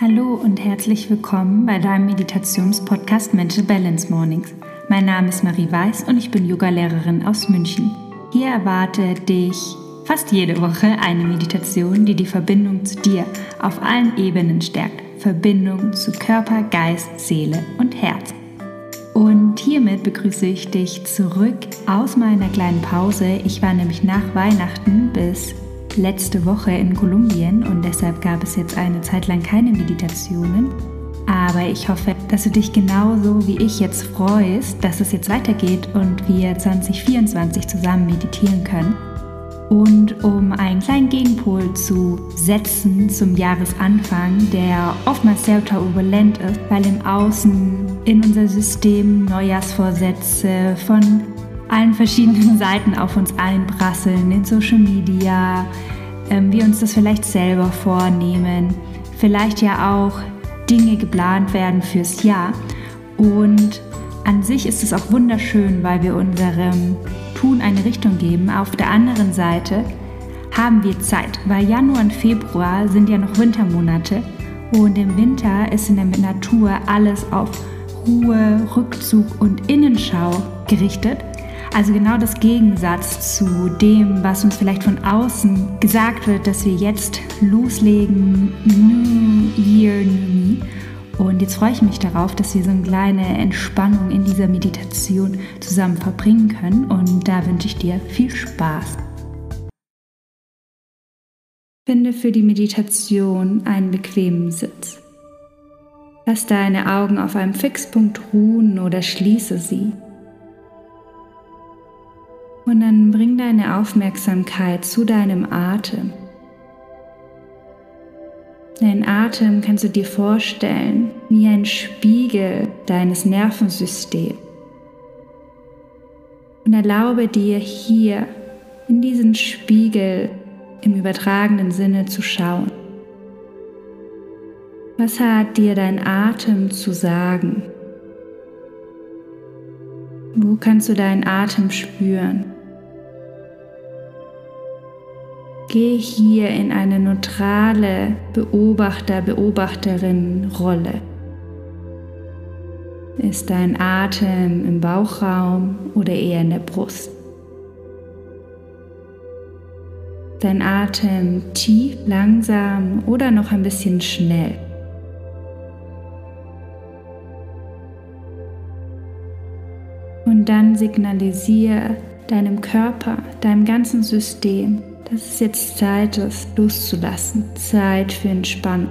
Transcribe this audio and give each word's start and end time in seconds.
Hallo 0.00 0.34
und 0.34 0.64
herzlich 0.64 1.10
willkommen 1.10 1.66
bei 1.66 1.80
deinem 1.80 2.06
Meditationspodcast 2.06 3.34
Mental 3.34 3.64
Balance 3.64 4.08
Mornings. 4.08 4.54
Mein 4.88 5.06
Name 5.06 5.28
ist 5.28 5.42
Marie 5.42 5.66
Weiß 5.72 6.04
und 6.04 6.18
ich 6.18 6.30
bin 6.30 6.46
Yogalehrerin 6.46 7.26
aus 7.26 7.48
München. 7.48 7.90
Hier 8.32 8.46
erwartet 8.46 9.28
dich 9.28 9.56
fast 10.04 10.30
jede 10.30 10.60
Woche 10.60 10.96
eine 11.00 11.24
Meditation, 11.24 12.06
die 12.06 12.14
die 12.14 12.26
Verbindung 12.26 12.84
zu 12.84 12.94
dir 13.00 13.24
auf 13.60 13.82
allen 13.82 14.16
Ebenen 14.16 14.60
stärkt. 14.60 15.02
Verbindung 15.20 15.92
zu 15.92 16.12
Körper, 16.12 16.62
Geist, 16.62 17.18
Seele 17.18 17.64
und 17.78 18.00
Herz. 18.00 18.32
Und 19.14 19.58
hiermit 19.58 20.04
begrüße 20.04 20.46
ich 20.46 20.70
dich 20.70 21.06
zurück 21.06 21.58
aus 21.88 22.16
meiner 22.16 22.48
kleinen 22.50 22.82
Pause. 22.82 23.40
Ich 23.44 23.62
war 23.62 23.74
nämlich 23.74 24.04
nach 24.04 24.32
Weihnachten 24.32 25.10
bis 25.12 25.56
letzte 25.98 26.44
Woche 26.46 26.70
in 26.70 26.94
Kolumbien 26.94 27.62
und 27.64 27.84
deshalb 27.84 28.22
gab 28.22 28.42
es 28.42 28.56
jetzt 28.56 28.78
eine 28.78 29.00
Zeit 29.02 29.26
lang 29.26 29.42
keine 29.42 29.70
Meditationen. 29.70 30.70
Aber 31.26 31.66
ich 31.66 31.88
hoffe, 31.88 32.14
dass 32.28 32.44
du 32.44 32.50
dich 32.50 32.72
genauso 32.72 33.46
wie 33.46 33.58
ich 33.58 33.80
jetzt 33.80 34.04
freust, 34.04 34.82
dass 34.82 35.00
es 35.00 35.12
jetzt 35.12 35.28
weitergeht 35.28 35.88
und 35.92 36.26
wir 36.26 36.56
2024 36.56 37.66
zusammen 37.66 38.06
meditieren 38.06 38.64
können. 38.64 38.96
Und 39.68 40.24
um 40.24 40.52
einen 40.52 40.80
kleinen 40.80 41.10
Gegenpol 41.10 41.74
zu 41.74 42.18
setzen 42.34 43.10
zum 43.10 43.36
Jahresanfang, 43.36 44.50
der 44.50 44.94
oftmals 45.04 45.44
sehr 45.44 45.62
turbulent 45.62 46.38
ist, 46.38 46.58
weil 46.70 46.86
im 46.86 47.02
Außen 47.02 47.86
in 48.06 48.24
unser 48.24 48.48
System 48.48 49.26
Neujahrsvorsätze 49.26 50.74
von 50.86 51.24
allen 51.68 51.94
verschiedenen 51.94 52.58
Seiten 52.58 52.96
auf 52.96 53.16
uns 53.16 53.32
einprasseln, 53.38 54.30
in 54.30 54.44
Social 54.44 54.78
Media, 54.78 55.66
ähm, 56.30 56.52
wir 56.52 56.64
uns 56.64 56.80
das 56.80 56.92
vielleicht 56.92 57.24
selber 57.24 57.66
vornehmen, 57.66 58.74
vielleicht 59.18 59.62
ja 59.62 59.96
auch 59.96 60.20
Dinge 60.68 60.96
geplant 60.96 61.54
werden 61.54 61.82
fürs 61.82 62.22
Jahr. 62.22 62.52
Und 63.16 63.80
an 64.24 64.42
sich 64.42 64.66
ist 64.66 64.82
es 64.82 64.92
auch 64.92 65.10
wunderschön, 65.10 65.82
weil 65.82 66.02
wir 66.02 66.14
unserem 66.14 66.96
Tun 67.34 67.60
eine 67.60 67.84
Richtung 67.84 68.18
geben. 68.18 68.50
Auf 68.50 68.70
der 68.72 68.90
anderen 68.90 69.32
Seite 69.32 69.84
haben 70.56 70.82
wir 70.82 70.98
Zeit, 71.00 71.38
weil 71.46 71.68
Januar 71.68 72.00
und 72.00 72.12
Februar 72.12 72.88
sind 72.88 73.08
ja 73.08 73.16
noch 73.16 73.38
Wintermonate 73.38 74.22
und 74.72 74.98
im 74.98 75.16
Winter 75.16 75.70
ist 75.72 75.88
in 75.88 75.96
der 75.96 76.04
Natur 76.04 76.72
alles 76.86 77.24
auf 77.32 77.50
Ruhe, 78.06 78.66
Rückzug 78.76 79.40
und 79.40 79.70
Innenschau 79.70 80.30
gerichtet. 80.66 81.18
Also 81.74 81.92
genau 81.92 82.18
das 82.18 82.34
Gegensatz 82.40 83.36
zu 83.36 83.68
dem, 83.68 84.22
was 84.22 84.44
uns 84.44 84.56
vielleicht 84.56 84.82
von 84.82 84.98
außen 84.98 85.80
gesagt 85.80 86.26
wird, 86.26 86.46
dass 86.46 86.64
wir 86.64 86.74
jetzt 86.74 87.20
loslegen, 87.40 88.52
New 88.64 89.62
Year, 89.62 90.04
New 90.04 90.28
Me. 90.34 90.66
Und 91.18 91.42
jetzt 91.42 91.56
freue 91.56 91.72
ich 91.72 91.82
mich 91.82 91.98
darauf, 91.98 92.34
dass 92.34 92.54
wir 92.54 92.62
so 92.62 92.70
eine 92.70 92.82
kleine 92.82 93.26
Entspannung 93.38 94.10
in 94.10 94.24
dieser 94.24 94.48
Meditation 94.48 95.38
zusammen 95.60 95.96
verbringen 95.96 96.48
können. 96.48 96.84
Und 96.86 97.26
da 97.26 97.44
wünsche 97.46 97.66
ich 97.66 97.76
dir 97.76 98.00
viel 98.08 98.30
Spaß. 98.30 98.96
Finde 101.88 102.12
für 102.12 102.32
die 102.32 102.42
Meditation 102.42 103.66
einen 103.66 103.90
bequemen 103.90 104.50
Sitz. 104.50 105.00
Lass 106.26 106.44
deine 106.46 106.94
Augen 106.94 107.18
auf 107.18 107.34
einem 107.36 107.54
Fixpunkt 107.54 108.20
ruhen 108.32 108.78
oder 108.78 109.00
schließe 109.00 109.58
sie. 109.58 109.92
Und 112.68 112.80
dann 112.80 113.10
bring 113.10 113.38
deine 113.38 113.78
Aufmerksamkeit 113.78 114.84
zu 114.84 115.06
deinem 115.06 115.50
Atem. 115.50 116.12
Dein 118.78 119.08
Atem 119.08 119.62
kannst 119.62 119.84
du 119.84 119.88
dir 119.88 120.04
vorstellen 120.04 121.10
wie 121.30 121.46
ein 121.46 121.64
Spiegel 121.64 122.68
deines 122.84 123.24
Nervensystems. 123.24 124.34
Und 126.66 126.74
erlaube 126.74 127.26
dir 127.26 127.56
hier 127.56 128.26
in 128.86 129.00
diesen 129.00 129.34
Spiegel 129.34 130.28
im 130.82 130.94
übertragenen 130.94 131.70
Sinne 131.70 132.04
zu 132.04 132.20
schauen. 132.20 132.70
Was 134.98 135.18
hat 135.18 135.56
dir 135.56 135.74
dein 135.74 136.06
Atem 136.06 136.70
zu 136.70 136.92
sagen? 136.92 137.62
Wo 140.34 140.56
kannst 140.56 140.90
du 140.90 140.94
deinen 140.94 141.26
Atem 141.26 141.70
spüren? 141.70 142.57
Geh 145.70 145.98
hier 145.98 146.48
in 146.48 146.72
eine 146.72 146.98
neutrale 146.98 148.16
Beobachter-Beobachterin-Rolle. 148.32 150.94
Ist 153.18 153.50
dein 153.50 153.78
Atem 153.78 154.66
im 154.66 154.80
Bauchraum 154.80 155.76
oder 155.94 156.14
eher 156.14 156.40
in 156.40 156.48
der 156.48 156.60
Brust? 156.60 157.10
Dein 160.40 160.62
Atem 160.62 161.42
tief, 161.52 161.98
langsam 162.06 163.02
oder 163.04 163.30
noch 163.30 163.52
ein 163.52 163.62
bisschen 163.62 164.00
schnell? 164.00 164.54
Und 170.24 170.48
dann 170.48 170.76
signalisiere 170.76 171.98
deinem 172.26 172.62
Körper, 172.62 173.18
deinem 173.42 173.66
ganzen 173.66 174.02
System, 174.02 174.82
dass 175.10 175.22
es 175.22 175.40
jetzt 175.40 175.78
Zeit 175.78 176.18
ist, 176.18 176.48
loszulassen, 176.56 177.44
Zeit 177.54 178.12
für 178.12 178.28
Entspannung. 178.28 178.90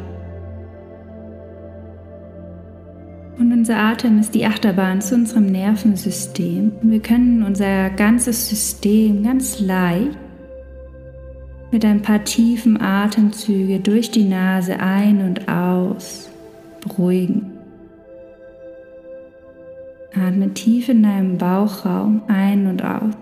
Und 3.38 3.52
unser 3.52 3.78
Atem 3.78 4.20
ist 4.20 4.34
die 4.34 4.46
Achterbahn 4.46 5.00
zu 5.00 5.14
unserem 5.14 5.46
Nervensystem. 5.46 6.72
Und 6.82 6.92
wir 6.92 7.02
können 7.02 7.44
unser 7.44 7.92
ganzes 7.92 8.50
System 8.50 9.24
ganz 9.24 9.60
leicht 9.60 10.18
mit 11.72 11.86
ein 11.86 12.02
paar 12.02 12.24
tiefen 12.24 12.82
Atemzüge 12.82 13.80
durch 13.80 14.10
die 14.10 14.24
Nase 14.24 14.80
ein 14.80 15.22
und 15.22 15.48
aus 15.48 16.30
beruhigen. 16.82 17.52
Atme 20.16 20.52
tief 20.54 20.90
in 20.90 21.04
deinem 21.04 21.38
Bauchraum 21.38 22.24
ein 22.28 22.66
und 22.66 22.84
aus 22.84 23.14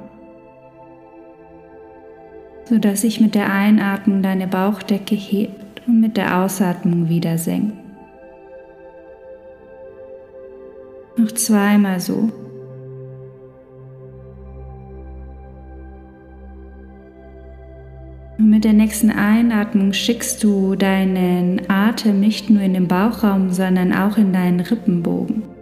sodass 2.66 3.02
sich 3.02 3.22
mit 3.22 3.36
der 3.36 3.52
Einatmung 3.52 4.22
deine 4.22 4.48
Bauchdecke 4.48 5.16
hebt 5.16 5.82
und 5.88 6.02
mit 6.02 6.18
der 6.18 6.40
Ausatmung 6.40 7.10
wieder 7.10 7.38
senkt. 7.38 7.74
Noch 11.18 11.32
zweimal 11.32 12.00
so. 12.00 12.30
Und 18.38 18.50
mit 18.50 18.66
der 18.66 18.74
nächsten 18.74 19.12
Einatmung 19.12 19.94
schickst 19.94 20.44
du 20.44 20.76
deinen 20.76 21.70
Atem 21.70 22.20
nicht 22.20 22.50
nur 22.50 22.62
in 22.62 22.74
den 22.74 22.88
Bauchraum, 22.88 23.52
sondern 23.52 23.94
auch 23.94 24.18
in 24.18 24.34
deinen 24.34 24.60
Rippenbogen. 24.60 25.55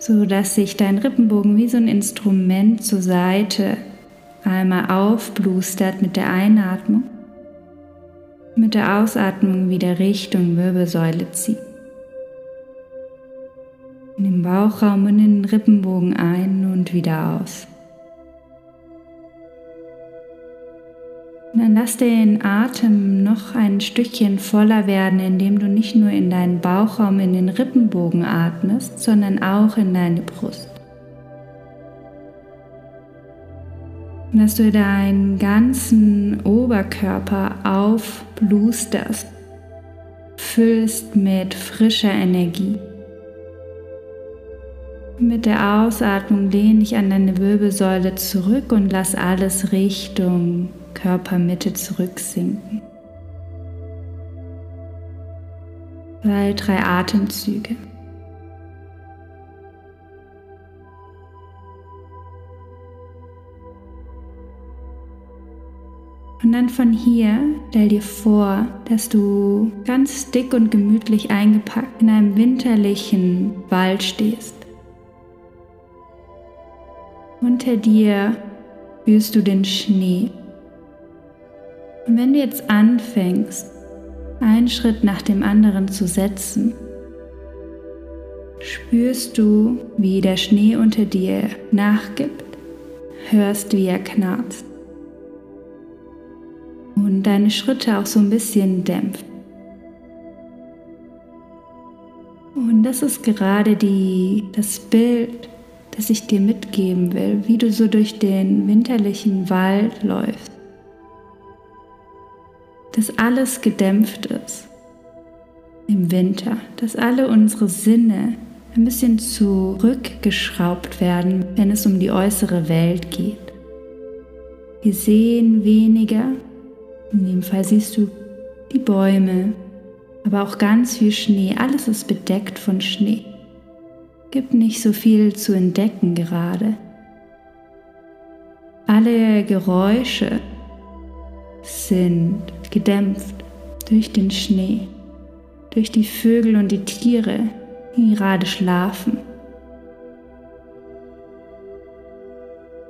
So 0.00 0.24
dass 0.24 0.54
sich 0.54 0.76
dein 0.76 0.98
Rippenbogen 0.98 1.58
wie 1.58 1.68
so 1.68 1.76
ein 1.76 1.86
Instrument 1.86 2.82
zur 2.82 3.02
Seite 3.02 3.76
einmal 4.42 4.90
aufblustert 4.90 6.00
mit 6.00 6.16
der 6.16 6.30
Einatmung, 6.30 7.02
mit 8.56 8.74
der 8.74 8.98
Ausatmung 8.98 9.68
wieder 9.68 9.98
Richtung 9.98 10.56
Wirbelsäule 10.56 11.30
zieht. 11.32 11.58
In 14.16 14.24
den 14.24 14.42
Bauchraum 14.42 15.04
und 15.04 15.18
in 15.18 15.42
den 15.42 15.44
Rippenbogen 15.44 16.16
ein 16.16 16.72
und 16.72 16.94
wieder 16.94 17.40
aus. 17.40 17.66
Dann 21.52 21.74
lass 21.74 21.96
den 21.96 22.44
Atem 22.44 23.24
noch 23.24 23.56
ein 23.56 23.80
Stückchen 23.80 24.38
voller 24.38 24.86
werden, 24.86 25.18
indem 25.18 25.58
du 25.58 25.66
nicht 25.66 25.96
nur 25.96 26.10
in 26.10 26.30
deinen 26.30 26.60
Bauchraum, 26.60 27.18
in 27.18 27.32
den 27.32 27.48
Rippenbogen 27.48 28.24
atmest, 28.24 29.00
sondern 29.00 29.42
auch 29.42 29.76
in 29.76 29.92
deine 29.92 30.22
Brust. 30.22 30.68
Dass 34.32 34.54
du 34.54 34.70
deinen 34.70 35.40
ganzen 35.40 36.40
Oberkörper 36.42 37.56
aufblusterst, 37.64 39.26
füllst 40.36 41.16
mit 41.16 41.52
frischer 41.52 42.12
Energie. 42.12 42.78
Mit 45.20 45.44
der 45.44 45.82
Ausatmung 45.82 46.50
lehne 46.50 46.78
dich 46.78 46.96
an 46.96 47.10
deine 47.10 47.36
Wirbelsäule 47.36 48.14
zurück 48.14 48.72
und 48.72 48.90
lass 48.90 49.14
alles 49.14 49.70
Richtung 49.70 50.70
Körpermitte 50.94 51.74
zurücksinken. 51.74 52.80
Zwei, 56.22 56.54
drei 56.54 56.82
Atemzüge. 56.82 57.76
Und 66.42 66.50
Und 66.50 66.54
dann 66.54 66.68
von 66.68 66.92
hier 66.92 67.38
stell 67.68 67.86
dir 67.86 68.02
vor, 68.02 68.66
dass 68.88 69.08
du 69.08 69.70
ganz 69.84 70.32
dick 70.32 70.52
und 70.52 70.72
gemütlich 70.72 71.30
eingepackt 71.30 72.02
in 72.02 72.10
einem 72.10 72.34
winterlichen 72.34 73.54
Wald 73.68 74.02
stehst. 74.02 74.59
Unter 77.40 77.76
dir 77.76 78.36
spürst 79.02 79.34
du 79.34 79.42
den 79.42 79.64
Schnee. 79.64 80.30
Und 82.06 82.18
wenn 82.18 82.32
du 82.32 82.38
jetzt 82.38 82.68
anfängst, 82.70 83.66
einen 84.40 84.68
Schritt 84.68 85.04
nach 85.04 85.22
dem 85.22 85.42
anderen 85.42 85.88
zu 85.88 86.06
setzen, 86.06 86.74
spürst 88.60 89.36
du, 89.36 89.78
wie 89.96 90.20
der 90.20 90.36
Schnee 90.36 90.76
unter 90.76 91.04
dir 91.04 91.50
nachgibt, 91.72 92.44
hörst, 93.30 93.72
wie 93.74 93.86
er 93.86 93.98
knarzt 93.98 94.64
und 97.20 97.24
deine 97.24 97.50
Schritte 97.50 97.98
auch 97.98 98.06
so 98.06 98.18
ein 98.18 98.30
bisschen 98.30 98.84
dämpft. 98.84 99.26
Und 102.54 102.82
das 102.82 103.02
ist 103.02 103.22
gerade 103.22 103.76
die, 103.76 104.44
das 104.52 104.78
Bild, 104.78 105.49
das 106.00 106.08
ich 106.08 106.26
dir 106.26 106.40
mitgeben 106.40 107.12
will, 107.12 107.42
wie 107.46 107.58
du 107.58 107.70
so 107.70 107.86
durch 107.86 108.18
den 108.18 108.66
winterlichen 108.66 109.50
Wald 109.50 110.02
läufst. 110.02 110.50
Dass 112.92 113.18
alles 113.18 113.60
gedämpft 113.60 114.24
ist 114.24 114.66
im 115.88 116.10
Winter, 116.10 116.56
dass 116.76 116.96
alle 116.96 117.28
unsere 117.28 117.68
Sinne 117.68 118.36
ein 118.74 118.86
bisschen 118.86 119.18
zurückgeschraubt 119.18 121.02
werden, 121.02 121.44
wenn 121.56 121.70
es 121.70 121.84
um 121.84 122.00
die 122.00 122.10
äußere 122.10 122.70
Welt 122.70 123.10
geht. 123.10 123.36
Wir 124.80 124.94
sehen 124.94 125.64
weniger, 125.64 126.28
in 127.12 127.26
dem 127.26 127.42
Fall 127.42 127.64
siehst 127.64 127.98
du 127.98 128.08
die 128.72 128.78
Bäume, 128.78 129.52
aber 130.24 130.44
auch 130.44 130.56
ganz 130.56 130.96
viel 130.96 131.12
Schnee. 131.12 131.54
Alles 131.58 131.88
ist 131.88 132.08
bedeckt 132.08 132.58
von 132.58 132.80
Schnee. 132.80 133.29
Gibt 134.30 134.54
nicht 134.54 134.80
so 134.80 134.92
viel 134.92 135.34
zu 135.34 135.52
entdecken 135.54 136.14
gerade. 136.14 136.76
Alle 138.86 139.42
Geräusche 139.42 140.40
sind 141.62 142.40
gedämpft 142.70 143.34
durch 143.88 144.12
den 144.12 144.30
Schnee, 144.30 144.86
durch 145.70 145.90
die 145.90 146.04
Vögel 146.04 146.54
und 146.54 146.70
die 146.70 146.84
Tiere, 146.84 147.40
die 147.96 148.14
gerade 148.14 148.46
schlafen. 148.46 149.18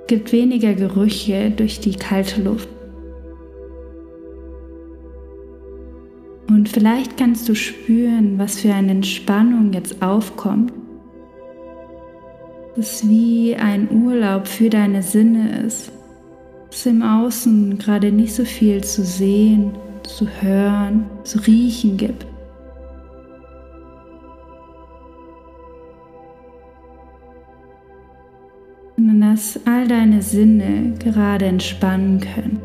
Es 0.02 0.06
gibt 0.08 0.32
weniger 0.32 0.74
Gerüche 0.74 1.50
durch 1.50 1.80
die 1.80 1.94
kalte 1.94 2.42
Luft. 2.42 2.68
Und 6.48 6.68
vielleicht 6.68 7.16
kannst 7.16 7.48
du 7.48 7.54
spüren, 7.54 8.38
was 8.38 8.60
für 8.60 8.74
eine 8.74 8.90
Entspannung 8.90 9.72
jetzt 9.72 10.02
aufkommt. 10.02 10.72
Das 12.76 13.06
wie 13.08 13.56
ein 13.56 13.90
Urlaub 13.90 14.46
für 14.46 14.70
deine 14.70 15.02
Sinne 15.02 15.64
ist. 15.66 15.90
Dass 16.70 16.86
im 16.86 17.02
Außen 17.02 17.78
gerade 17.78 18.12
nicht 18.12 18.34
so 18.34 18.44
viel 18.44 18.82
zu 18.84 19.02
sehen, 19.04 19.72
zu 20.04 20.26
hören, 20.40 21.06
zu 21.24 21.38
riechen 21.38 21.96
gibt. 21.96 22.26
Und 28.96 29.20
dass 29.20 29.58
all 29.66 29.88
deine 29.88 30.22
Sinne 30.22 30.94
gerade 30.98 31.46
entspannen 31.46 32.20
können, 32.20 32.60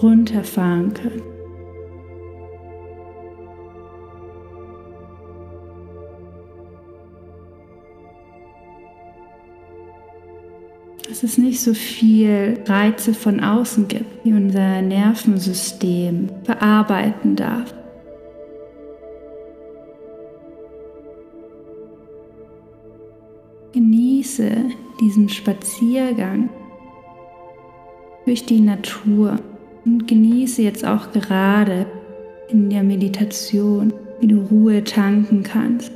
runterfahren 0.00 0.94
können. 0.94 1.31
Dass 11.08 11.22
es 11.22 11.38
nicht 11.38 11.60
so 11.60 11.74
viel 11.74 12.58
Reize 12.66 13.14
von 13.14 13.40
außen 13.40 13.88
gibt, 13.88 14.24
die 14.24 14.32
unser 14.32 14.82
Nervensystem 14.82 16.28
bearbeiten 16.46 17.36
darf. 17.36 17.74
Genieße 23.72 24.50
diesen 25.00 25.28
Spaziergang 25.28 26.50
durch 28.24 28.44
die 28.44 28.60
Natur 28.60 29.38
und 29.84 30.06
genieße 30.06 30.62
jetzt 30.62 30.84
auch 30.84 31.10
gerade 31.12 31.86
in 32.48 32.70
der 32.70 32.82
Meditation, 32.82 33.92
wie 34.20 34.28
du 34.28 34.40
Ruhe 34.42 34.84
tanken 34.84 35.42
kannst. 35.42 35.90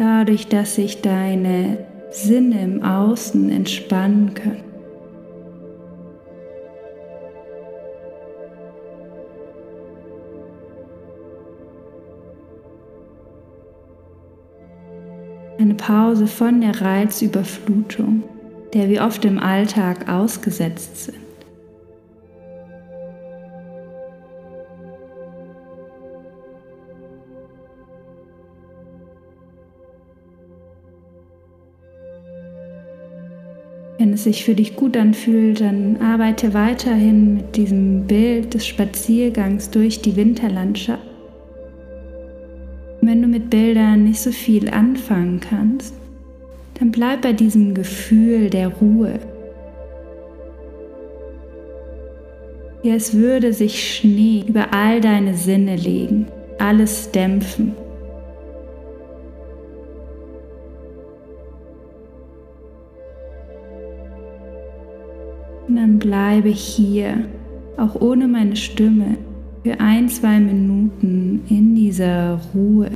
Dadurch, 0.00 0.48
dass 0.48 0.76
sich 0.76 1.02
deine 1.02 1.86
Sinne 2.10 2.62
im 2.62 2.82
Außen 2.82 3.50
entspannen 3.50 4.32
können. 4.32 4.64
Eine 15.58 15.74
Pause 15.74 16.26
von 16.26 16.62
der 16.62 16.80
Reizüberflutung, 16.80 18.22
der 18.72 18.88
wir 18.88 19.04
oft 19.04 19.22
im 19.26 19.38
Alltag 19.38 20.08
ausgesetzt 20.08 21.04
sind. 21.04 21.19
Es 34.20 34.24
sich 34.24 34.44
für 34.44 34.54
dich 34.54 34.76
gut 34.76 34.96
anfühlt, 34.96 35.60
dann 35.60 35.96
arbeite 35.96 36.52
weiterhin 36.52 37.36
mit 37.36 37.56
diesem 37.56 38.06
Bild 38.06 38.52
des 38.52 38.66
Spaziergangs 38.66 39.70
durch 39.70 40.02
die 40.02 40.14
Winterlandschaft. 40.14 41.02
Wenn 43.00 43.22
du 43.22 43.28
mit 43.28 43.48
Bildern 43.48 44.04
nicht 44.04 44.20
so 44.20 44.30
viel 44.30 44.68
anfangen 44.68 45.40
kannst, 45.40 45.94
dann 46.78 46.90
bleib 46.90 47.22
bei 47.22 47.32
diesem 47.32 47.72
Gefühl 47.72 48.50
der 48.50 48.68
Ruhe. 48.68 49.20
Wie 52.82 52.90
es 52.90 53.14
würde 53.14 53.54
sich 53.54 53.96
Schnee 53.96 54.44
über 54.46 54.74
all 54.74 55.00
deine 55.00 55.34
Sinne 55.34 55.76
legen, 55.76 56.26
alles 56.58 57.10
dämpfen. 57.10 57.74
Dann 65.76 65.98
bleibe 65.98 66.48
hier, 66.48 67.24
auch 67.76 68.00
ohne 68.00 68.28
meine 68.28 68.56
Stimme, 68.56 69.16
für 69.62 69.78
ein, 69.78 70.08
zwei 70.08 70.40
Minuten 70.40 71.42
in 71.48 71.74
dieser 71.74 72.40
Ruhe. 72.54 72.90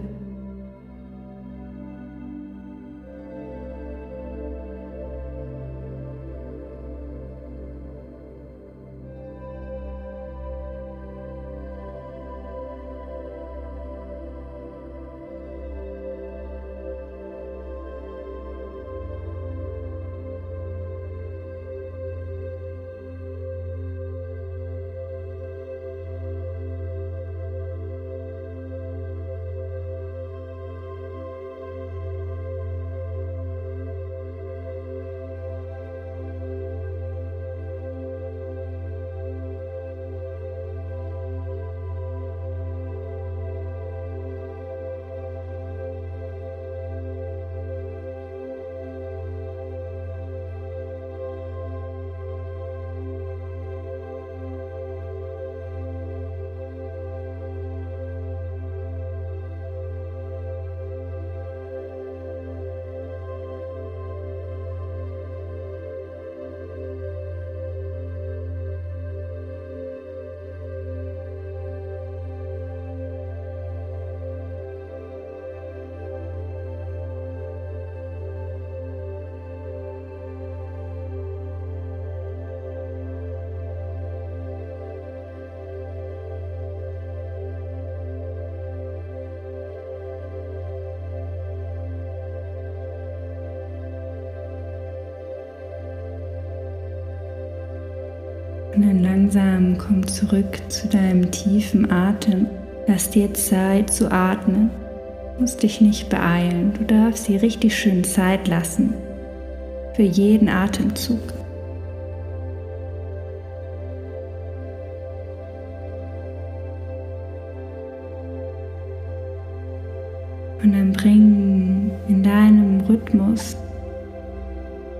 Und 98.85 99.03
dann 99.03 99.03
langsam 99.03 99.79
komm 99.79 100.07
zurück 100.07 100.61
zu 100.69 100.87
deinem 100.89 101.31
tiefen 101.31 101.91
Atem. 101.91 102.47
Lass 102.87 103.09
dir 103.09 103.33
Zeit 103.33 103.91
zu 103.91 104.13
atmen. 104.13 104.69
Du 105.35 105.41
musst 105.41 105.63
dich 105.63 105.81
nicht 105.81 106.11
beeilen. 106.11 106.75
Du 106.77 106.85
darfst 106.85 107.27
dir 107.27 107.41
richtig 107.41 107.75
schön 107.75 108.05
Zeit 108.05 108.47
lassen. 108.47 108.93
Für 109.95 110.03
jeden 110.03 110.51
Atemzug. 110.51 111.19
Und 120.63 120.73
dann 120.73 120.93
bring 120.93 121.91
in 122.09 122.23
deinem 122.23 122.83
Rhythmus 122.83 123.57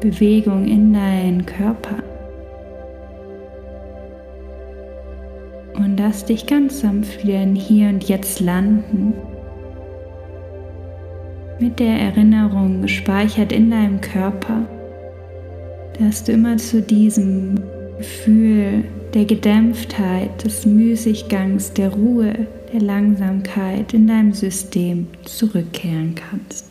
Bewegung 0.01 0.65
in 0.67 0.95
deinen 0.95 1.45
Körper. 1.45 1.97
Lass 6.15 6.27
dich 6.27 6.47
ganz 6.47 6.79
sanft 6.79 7.25
wieder 7.25 7.43
in 7.43 7.57
hier 7.57 7.89
und 7.89 8.05
jetzt 8.05 8.39
landen. 8.39 9.15
Mit 11.59 11.81
der 11.81 11.99
Erinnerung 11.99 12.83
gespeichert 12.83 13.51
in 13.51 13.69
deinem 13.69 14.01
Körper, 14.01 14.65
dass 15.99 16.23
du 16.23 16.31
immer 16.31 16.57
zu 16.57 16.83
diesem 16.83 17.57
Gefühl 17.99 18.85
der 19.13 19.25
Gedämpftheit, 19.25 20.45
des 20.45 20.65
Müßiggangs, 20.65 21.73
der 21.73 21.93
Ruhe, 21.93 22.47
der 22.73 22.81
Langsamkeit 22.81 23.93
in 23.93 24.07
deinem 24.07 24.33
System 24.33 25.09
zurückkehren 25.25 26.15
kannst. 26.15 26.71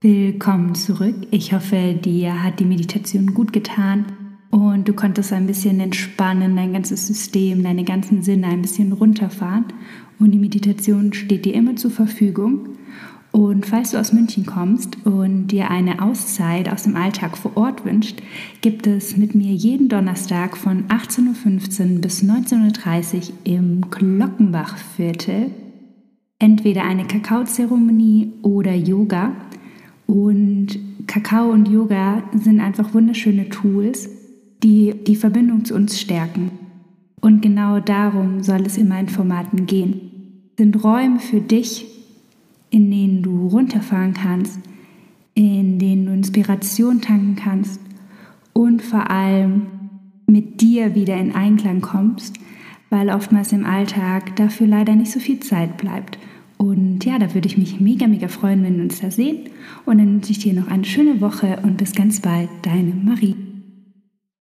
Willkommen 0.00 0.76
zurück. 0.76 1.16
Ich 1.32 1.52
hoffe, 1.52 1.94
dir 1.94 2.44
hat 2.44 2.60
die 2.60 2.64
Meditation 2.64 3.34
gut 3.34 3.52
getan 3.52 4.04
und 4.50 4.88
du 4.88 4.92
konntest 4.92 5.32
ein 5.32 5.46
bisschen 5.46 5.80
entspannen, 5.80 6.56
dein 6.56 6.72
ganzes 6.72 7.06
System, 7.06 7.62
deine 7.62 7.84
ganzen 7.84 8.22
Sinne 8.22 8.46
ein 8.48 8.62
bisschen 8.62 8.92
runterfahren. 8.92 9.66
Und 10.18 10.30
die 10.30 10.38
Meditation 10.38 11.12
steht 11.12 11.44
dir 11.44 11.54
immer 11.54 11.76
zur 11.76 11.90
Verfügung. 11.90 12.70
Und 13.32 13.66
falls 13.66 13.90
du 13.90 13.98
aus 13.98 14.14
München 14.14 14.46
kommst 14.46 15.04
und 15.04 15.48
dir 15.48 15.70
eine 15.70 16.00
Auszeit 16.00 16.72
aus 16.72 16.84
dem 16.84 16.96
Alltag 16.96 17.36
vor 17.36 17.54
Ort 17.56 17.84
wünscht, 17.84 18.22
gibt 18.62 18.86
es 18.86 19.16
mit 19.18 19.34
mir 19.34 19.52
jeden 19.52 19.88
Donnerstag 19.88 20.56
von 20.56 20.84
18.15 20.84 21.96
Uhr 21.96 22.00
bis 22.00 22.22
19.30 22.22 23.14
Uhr 23.14 23.22
im 23.44 23.82
Glockenbachviertel 23.90 25.50
entweder 26.38 26.84
eine 26.84 27.06
Kakaozeremonie 27.06 28.32
oder 28.42 28.74
Yoga. 28.74 29.32
Und 30.06 30.78
Kakao 31.06 31.50
und 31.50 31.68
Yoga 31.68 32.22
sind 32.32 32.60
einfach 32.60 32.94
wunderschöne 32.94 33.48
Tools, 33.48 34.08
die 34.62 34.94
die 35.06 35.16
Verbindung 35.16 35.64
zu 35.64 35.74
uns 35.74 36.00
stärken. 36.00 36.50
Und 37.20 37.42
genau 37.42 37.80
darum 37.80 38.42
soll 38.42 38.62
es 38.62 38.76
in 38.76 38.88
meinen 38.88 39.08
Formaten 39.08 39.66
gehen. 39.66 40.00
Sind 40.56 40.82
Räume 40.82 41.18
für 41.18 41.40
dich, 41.40 41.86
in 42.70 42.90
denen 42.90 43.22
du 43.22 43.48
runterfahren 43.48 44.14
kannst, 44.14 44.60
in 45.34 45.78
denen 45.78 46.06
du 46.06 46.12
Inspiration 46.12 47.00
tanken 47.00 47.36
kannst 47.36 47.80
und 48.52 48.82
vor 48.82 49.10
allem 49.10 49.66
mit 50.26 50.60
dir 50.60 50.94
wieder 50.94 51.16
in 51.16 51.34
Einklang 51.34 51.80
kommst, 51.80 52.36
weil 52.90 53.10
oftmals 53.10 53.52
im 53.52 53.64
Alltag 53.64 54.36
dafür 54.36 54.66
leider 54.66 54.94
nicht 54.94 55.12
so 55.12 55.20
viel 55.20 55.40
Zeit 55.40 55.76
bleibt. 55.76 56.18
Und 56.58 57.04
ja, 57.04 57.18
da 57.18 57.34
würde 57.34 57.48
ich 57.48 57.58
mich 57.58 57.80
mega, 57.80 58.06
mega 58.06 58.28
freuen, 58.28 58.62
wenn 58.62 58.76
wir 58.76 58.84
uns 58.84 59.00
da 59.00 59.10
sehen. 59.10 59.50
Und 59.84 59.98
dann 59.98 60.14
wünsche 60.14 60.32
ich 60.32 60.38
dir 60.38 60.54
noch 60.54 60.68
eine 60.68 60.84
schöne 60.84 61.20
Woche 61.20 61.58
und 61.62 61.76
bis 61.76 61.92
ganz 61.92 62.20
bald, 62.20 62.48
deine 62.62 62.94
Marie. 62.94 63.45